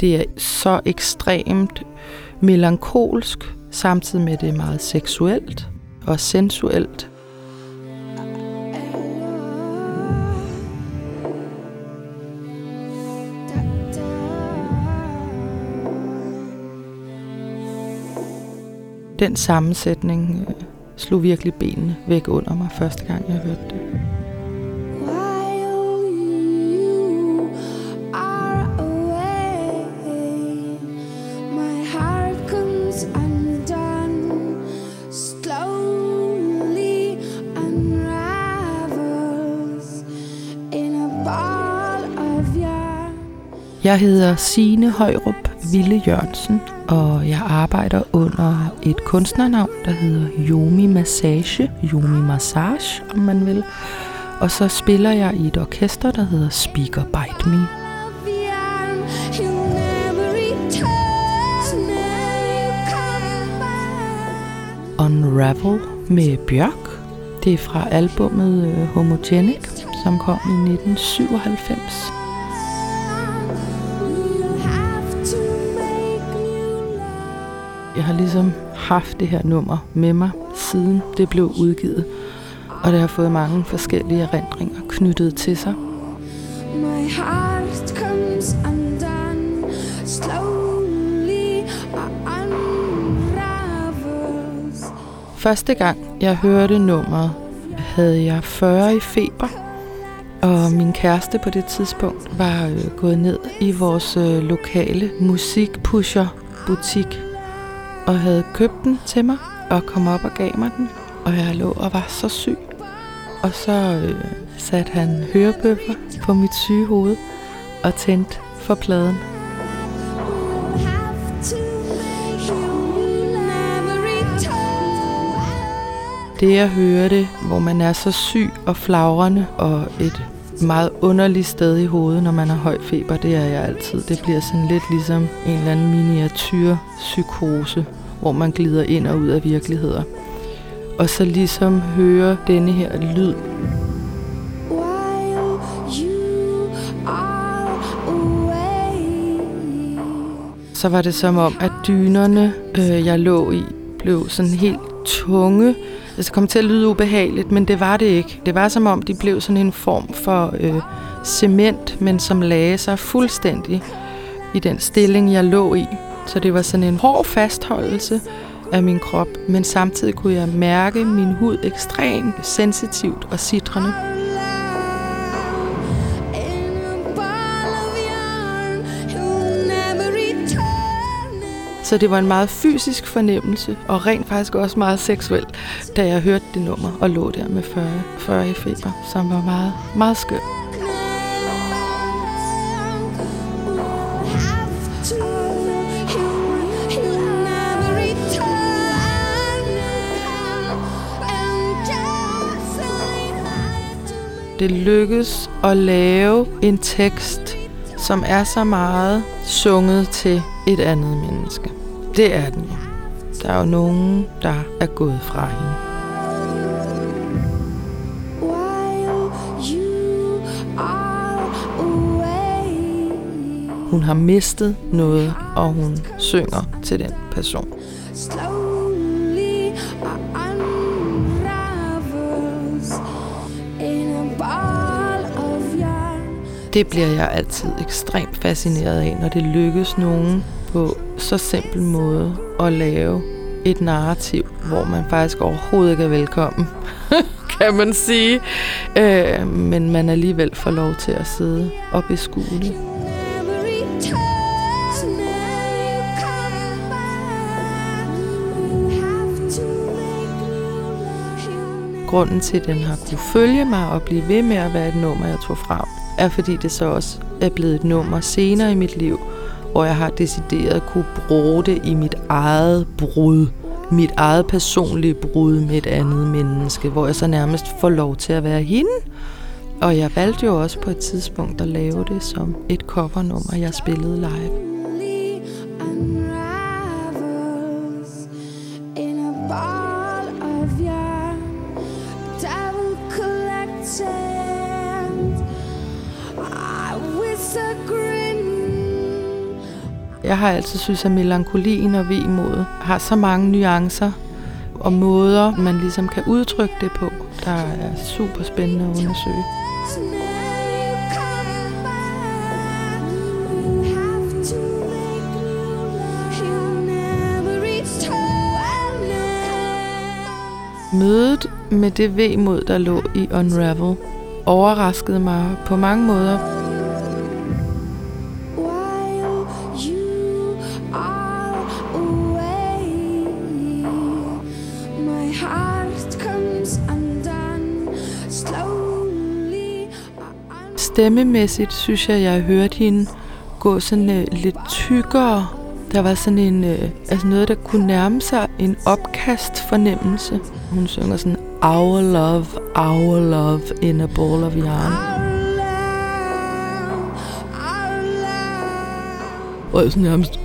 Det 0.00 0.16
er 0.16 0.24
så 0.36 0.80
ekstremt 0.84 1.82
melankolsk, 2.40 3.38
samtidig 3.70 4.24
med 4.24 4.32
at 4.32 4.40
det 4.40 4.48
er 4.48 4.56
meget 4.56 4.82
seksuelt 4.82 5.68
og 6.06 6.20
sensuelt. 6.20 7.10
Den 19.18 19.36
sammensætning 19.36 20.46
øh, 20.48 20.54
slog 20.96 21.22
virkelig 21.22 21.54
benene 21.54 21.96
væk 22.08 22.28
under 22.28 22.54
mig 22.54 22.68
første 22.78 23.04
gang, 23.04 23.24
jeg 23.28 23.36
hørte 23.36 23.60
det. 23.70 24.03
Jeg 43.84 43.98
hedder 43.98 44.36
Sine 44.36 44.90
Højrup 44.90 45.50
Ville 45.72 46.02
Jørgensen, 46.06 46.60
og 46.88 47.28
jeg 47.28 47.40
arbejder 47.46 48.02
under 48.12 48.74
et 48.82 49.04
kunstnernavn, 49.04 49.70
der 49.84 49.90
hedder 49.90 50.28
Yomi 50.38 50.86
Massage, 50.86 51.70
Yomi 51.92 52.20
Massage, 52.20 53.02
om 53.10 53.18
man 53.18 53.46
vil. 53.46 53.64
Og 54.40 54.50
så 54.50 54.68
spiller 54.68 55.12
jeg 55.12 55.34
i 55.34 55.46
et 55.46 55.56
orkester, 55.56 56.10
der 56.10 56.24
hedder 56.24 56.48
Speaker 56.48 57.02
Bite 57.04 57.48
Me. 57.48 57.66
Unravel 64.98 65.80
med 66.08 66.36
Bjørk. 66.36 67.00
Det 67.44 67.54
er 67.54 67.58
fra 67.58 67.88
albumet 67.90 68.66
øh, 68.66 68.86
Homogenic, 68.86 69.68
som 70.04 70.18
kom 70.18 70.38
i 70.46 70.72
1997. 70.72 72.23
Jeg 77.96 78.04
har 78.04 78.14
ligesom 78.14 78.52
haft 78.74 79.20
det 79.20 79.28
her 79.28 79.40
nummer 79.44 79.86
med 79.94 80.12
mig, 80.12 80.30
siden 80.54 81.02
det 81.16 81.28
blev 81.28 81.52
udgivet. 81.60 82.04
Og 82.82 82.92
det 82.92 83.00
har 83.00 83.06
fået 83.06 83.32
mange 83.32 83.64
forskellige 83.64 84.22
erindringer 84.22 84.80
knyttet 84.88 85.36
til 85.36 85.56
sig. 85.56 85.74
My 86.74 87.08
heart 87.10 87.94
comes 87.98 88.56
undone 88.66 89.74
slowly 90.04 91.62
unravels. 92.26 94.04
Første 95.36 95.74
gang 95.74 95.98
jeg 96.20 96.36
hørte 96.36 96.78
nummeret, 96.78 97.30
havde 97.78 98.24
jeg 98.24 98.44
40 98.44 98.96
i 98.96 99.00
feber. 99.00 99.48
Og 100.42 100.72
min 100.72 100.92
kæreste 100.92 101.38
på 101.44 101.50
det 101.50 101.64
tidspunkt 101.64 102.38
var 102.38 102.66
øh, 102.66 102.90
gået 102.96 103.18
ned 103.18 103.38
i 103.60 103.72
vores 103.72 104.16
øh, 104.16 104.42
lokale 104.42 105.10
musikpusher 105.20 106.26
butik 106.66 107.20
og 108.06 108.18
havde 108.18 108.44
købt 108.54 108.84
den 108.84 109.00
til 109.06 109.24
mig 109.24 109.36
og 109.70 109.86
kom 109.86 110.08
op 110.08 110.24
og 110.24 110.30
gav 110.30 110.58
mig 110.58 110.70
den. 110.76 110.90
Og 111.24 111.36
jeg 111.36 111.54
lå 111.54 111.70
og 111.70 111.92
var 111.92 112.04
så 112.08 112.28
syg. 112.28 112.58
Og 113.42 113.50
så 113.54 113.72
øh, 113.72 114.24
satte 114.58 114.92
han 114.92 115.24
hørebøffer 115.32 115.94
på 116.22 116.34
mit 116.34 116.54
syge 116.54 116.86
hoved 116.86 117.16
og 117.84 117.94
tændte 117.94 118.38
for 118.56 118.74
pladen. 118.74 119.16
Det 126.40 126.54
jeg 126.54 126.68
hørte, 126.68 127.28
hvor 127.46 127.58
man 127.58 127.80
er 127.80 127.92
så 127.92 128.12
syg 128.12 128.50
og 128.66 128.76
flagrende 128.76 129.46
og 129.58 129.82
et 130.00 130.33
meget 130.62 130.90
underligt 131.00 131.46
sted 131.46 131.78
i 131.78 131.86
hovedet, 131.86 132.22
når 132.22 132.30
man 132.30 132.48
har 132.48 132.56
høj 132.56 132.78
feber. 132.80 133.16
Det 133.16 133.34
er 133.34 133.44
jeg 133.44 133.64
altid. 133.64 134.02
Det 134.02 134.20
bliver 134.24 134.40
sådan 134.40 134.66
lidt 134.70 134.82
ligesom 134.90 135.22
en 135.46 135.52
eller 135.58 135.72
anden 135.72 135.90
miniatyrpsykose, 135.90 137.86
hvor 138.20 138.32
man 138.32 138.50
glider 138.50 138.82
ind 138.82 139.06
og 139.06 139.18
ud 139.18 139.28
af 139.28 139.44
virkeligheder. 139.44 140.02
Og 140.98 141.10
så 141.10 141.24
ligesom 141.24 141.80
høre 141.80 142.36
denne 142.46 142.72
her 142.72 143.14
lyd. 143.16 143.34
Så 150.74 150.88
var 150.88 151.02
det 151.02 151.14
som 151.14 151.38
om, 151.38 151.56
at 151.60 151.72
dynerne, 151.86 152.54
øh, 152.78 153.06
jeg 153.06 153.20
lå 153.20 153.50
i, 153.50 153.62
blev 153.98 154.28
sådan 154.28 154.50
helt 154.50 154.93
tunge 155.04 155.74
altså, 156.16 156.30
det 156.30 156.32
kom 156.32 156.46
til 156.46 156.58
at 156.58 156.64
lyde 156.64 156.88
ubehageligt, 156.88 157.52
men 157.52 157.64
det 157.64 157.80
var 157.80 157.96
det 157.96 158.06
ikke. 158.06 158.40
Det 158.46 158.54
var 158.54 158.68
som 158.68 158.86
om, 158.86 159.02
de 159.02 159.14
blev 159.14 159.40
sådan 159.40 159.56
en 159.56 159.72
form 159.72 160.08
for 160.12 160.54
øh, 160.60 160.80
cement, 161.24 162.00
men 162.00 162.18
som 162.18 162.42
lagde 162.42 162.78
sig 162.78 162.98
fuldstændig 162.98 163.82
i 164.54 164.58
den 164.58 164.78
stilling, 164.78 165.32
jeg 165.32 165.44
lå 165.44 165.74
i. 165.74 165.86
Så 166.26 166.38
det 166.38 166.54
var 166.54 166.62
sådan 166.62 166.84
en 166.84 166.96
hård 166.96 167.24
fastholdelse 167.24 168.20
af 168.72 168.82
min 168.82 168.98
krop, 168.98 169.28
men 169.48 169.64
samtidig 169.64 170.14
kunne 170.14 170.34
jeg 170.34 170.48
mærke 170.48 171.04
min 171.04 171.32
hud 171.32 171.58
ekstremt 171.62 172.46
sensitivt 172.46 173.28
og 173.30 173.40
sidrende. 173.40 174.13
Så 181.84 181.98
det 181.98 182.10
var 182.10 182.18
en 182.18 182.26
meget 182.26 182.48
fysisk 182.48 183.06
fornemmelse, 183.06 183.76
og 183.88 184.06
rent 184.06 184.28
faktisk 184.28 184.54
også 184.54 184.78
meget 184.78 185.00
seksuel, 185.00 185.46
da 185.96 186.06
jeg 186.06 186.20
hørte 186.20 186.44
det 186.54 186.62
nummer 186.62 186.98
og 187.00 187.10
lå 187.10 187.30
der 187.30 187.48
med 187.48 187.62
40, 187.62 188.02
40 188.18 188.50
i 188.50 188.54
feber, 188.54 189.04
som 189.12 189.30
var 189.30 189.42
meget, 189.42 189.72
meget 189.96 190.16
skønt. 190.16 190.42
det 204.58 204.70
lykkedes 204.70 205.50
at 205.64 205.76
lave 205.76 206.46
en 206.62 206.78
tekst, 206.78 207.56
som 208.04 208.24
er 208.26 208.44
så 208.44 208.64
meget 208.64 209.22
sunget 209.44 210.08
til 210.08 210.42
et 210.66 210.80
andet 210.80 211.16
menneske. 211.16 211.70
Det 212.16 212.34
er 212.34 212.50
den 212.50 212.62
jo. 212.62 212.76
Der 213.42 213.48
er 213.48 213.58
jo 213.58 213.64
nogen, 213.64 214.26
der 214.42 214.54
er 214.80 214.86
gået 214.86 215.20
fra 215.22 215.46
hende. 215.46 215.74
Hun 223.90 224.02
har 224.02 224.14
mistet 224.14 224.76
noget, 224.92 225.34
og 225.56 225.72
hun 225.72 225.96
synger 226.18 226.64
til 226.82 226.98
den 226.98 227.12
person. 227.32 227.68
Det 236.74 236.86
bliver 236.86 237.06
jeg 237.06 237.30
altid 237.32 237.68
ekstremt 237.80 238.36
fascineret 238.36 239.00
af, 239.00 239.16
når 239.20 239.28
det 239.28 239.42
lykkes 239.42 239.98
nogen 239.98 240.44
på 240.72 240.96
så 241.18 241.38
simpel 241.38 241.82
måde 241.82 242.36
at 242.60 242.72
lave 242.72 243.22
et 243.64 243.80
narrativ, 243.80 244.44
hvor 244.68 244.84
man 244.84 245.04
faktisk 245.10 245.40
overhovedet 245.40 245.90
ikke 245.90 246.04
er 246.04 246.08
velkommen, 246.08 246.68
kan 247.58 247.74
man 247.74 247.92
sige. 247.92 248.40
Øh, 248.98 249.46
men 249.46 249.92
man 249.92 250.08
alligevel 250.08 250.54
får 250.54 250.70
lov 250.70 250.94
til 250.94 251.12
at 251.12 251.26
sidde 251.26 251.70
og 251.92 252.04
beskue 252.04 252.44
det. 252.60 252.74
Grunden 262.08 262.40
til, 262.40 262.56
at 262.56 262.66
den 262.66 262.82
har 262.82 262.98
kunne 263.08 263.18
følge 263.32 263.64
mig 263.64 263.90
og 263.90 264.02
blive 264.02 264.28
ved 264.28 264.42
med 264.42 264.56
at 264.56 264.74
være 264.74 264.88
et 264.88 264.96
nummer, 264.96 265.26
jeg 265.26 265.38
tog 265.46 265.58
frem, 265.58 266.03
er 266.18 266.28
fordi 266.28 266.56
det 266.56 266.72
så 266.72 266.84
også 266.84 267.18
er 267.40 267.48
blevet 267.48 267.74
et 267.74 267.84
nummer 267.84 268.20
senere 268.20 268.72
i 268.72 268.74
mit 268.74 268.96
liv, 268.96 269.20
hvor 269.72 269.84
jeg 269.84 269.96
har 269.96 270.10
decideret 270.10 270.82
kunne 270.86 271.04
bruge 271.28 271.64
det 271.64 271.80
i 271.84 271.94
mit 271.94 272.14
eget 272.28 272.86
brud. 272.98 273.46
Mit 273.90 274.10
eget 274.16 274.46
personlige 274.46 275.14
brud 275.14 275.60
med 275.60 275.76
et 275.76 275.86
andet 275.86 276.26
menneske, 276.26 276.88
hvor 276.88 277.06
jeg 277.06 277.14
så 277.14 277.26
nærmest 277.26 277.66
får 277.80 277.88
lov 277.88 278.16
til 278.16 278.32
at 278.32 278.44
være 278.44 278.62
hende. 278.62 278.90
Og 279.80 279.98
jeg 279.98 280.10
valgte 280.16 280.46
jo 280.46 280.62
også 280.62 280.80
på 280.80 280.90
et 280.90 280.96
tidspunkt 280.96 281.60
at 281.60 281.68
lave 281.68 282.04
det 282.08 282.22
som 282.22 282.56
et 282.68 282.80
covernummer, 282.80 283.56
jeg 283.56 283.74
spillede 283.74 284.16
live. 284.16 284.64
Jeg 300.24 300.38
har 300.38 300.50
altid 300.50 300.78
synes, 300.78 301.04
at 301.04 301.10
melankolien 301.10 301.94
og 301.94 302.08
vemodet 302.08 302.66
har 302.80 302.98
så 302.98 303.16
mange 303.16 303.48
nuancer 303.48 304.12
og 304.74 304.92
måder, 304.92 305.56
man 305.56 305.78
ligesom 305.78 306.08
kan 306.08 306.22
udtrykke 306.26 306.74
det 306.80 306.90
på, 306.92 307.10
der 307.44 307.50
er 307.50 307.96
super 307.96 308.42
spændende 308.42 308.84
at 308.84 308.90
undersøge. 308.90 309.44
Mødet 320.92 321.50
med 321.70 321.90
det 321.90 322.16
vemod, 322.16 322.60
der 322.60 322.78
lå 322.78 323.02
i 323.14 323.28
Unravel, 323.34 323.96
overraskede 324.46 325.20
mig 325.20 325.56
på 325.66 325.76
mange 325.76 326.06
måder. 326.06 326.63
Stemmemæssigt 340.94 341.72
synes 341.72 342.08
jeg, 342.08 342.22
jeg 342.22 342.40
hørte 342.40 342.76
hende 342.76 343.06
gå 343.60 343.80
sådan 343.80 344.10
øh, 344.10 344.26
lidt 344.32 344.56
tykkere. 344.68 345.48
Der 345.92 346.00
var 346.00 346.14
sådan 346.14 346.38
en, 346.38 346.64
øh, 346.64 346.90
altså 347.08 347.26
noget, 347.26 347.48
der 347.48 347.54
kunne 347.54 347.86
nærme 347.86 348.20
sig 348.20 348.48
en 348.58 348.76
opkast 348.86 349.68
fornemmelse. 349.68 350.40
Hun 350.70 350.86
synger 350.86 351.16
sådan, 351.16 351.36
Our 351.62 352.00
love, 352.00 352.46
our 352.74 353.20
love 353.20 353.60
in 353.82 354.00
a 354.00 354.06
ball 354.06 354.44
of 354.44 354.56
yarn. 354.56 354.92
Og 359.72 359.82
jeg 359.82 359.92
sådan 359.92 360.02
nærmest 360.02 360.40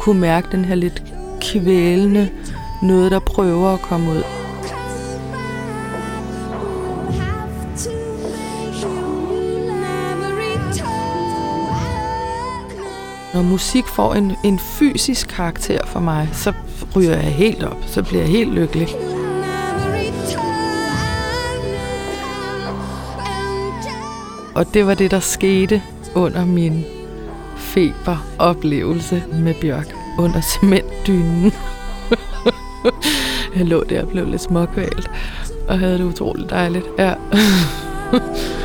kunne 0.00 0.20
mærke 0.20 0.48
den 0.52 0.64
her 0.64 0.74
lidt 0.74 1.02
kvælende 1.40 2.30
noget, 2.82 3.10
der 3.12 3.18
prøver 3.18 3.68
at 3.68 3.80
komme 3.80 4.10
ud. 4.10 4.43
Når 13.34 13.42
musik 13.42 13.86
får 13.86 14.14
en, 14.14 14.32
en 14.44 14.58
fysisk 14.58 15.28
karakter 15.28 15.86
for 15.86 16.00
mig, 16.00 16.28
så 16.32 16.52
ryger 16.96 17.16
jeg 17.16 17.32
helt 17.32 17.64
op. 17.64 17.76
Så 17.86 18.02
bliver 18.02 18.22
jeg 18.22 18.30
helt 18.30 18.54
lykkelig. 18.54 18.88
Og 24.54 24.74
det 24.74 24.86
var 24.86 24.94
det, 24.94 25.10
der 25.10 25.20
skete 25.20 25.82
under 26.14 26.44
min 26.44 26.84
feberoplevelse 27.56 29.22
med 29.32 29.54
Bjørk 29.60 29.94
under 30.18 30.40
cementdynen. 30.40 31.52
jeg 33.56 33.66
lå 33.66 33.84
der 33.84 34.02
og 34.02 34.08
blev 34.08 34.28
lidt 34.28 34.42
småkvalt 34.42 35.10
og 35.68 35.78
havde 35.78 35.98
det 35.98 36.04
utroligt 36.04 36.50
dejligt. 36.50 36.86
Ja. 36.98 37.14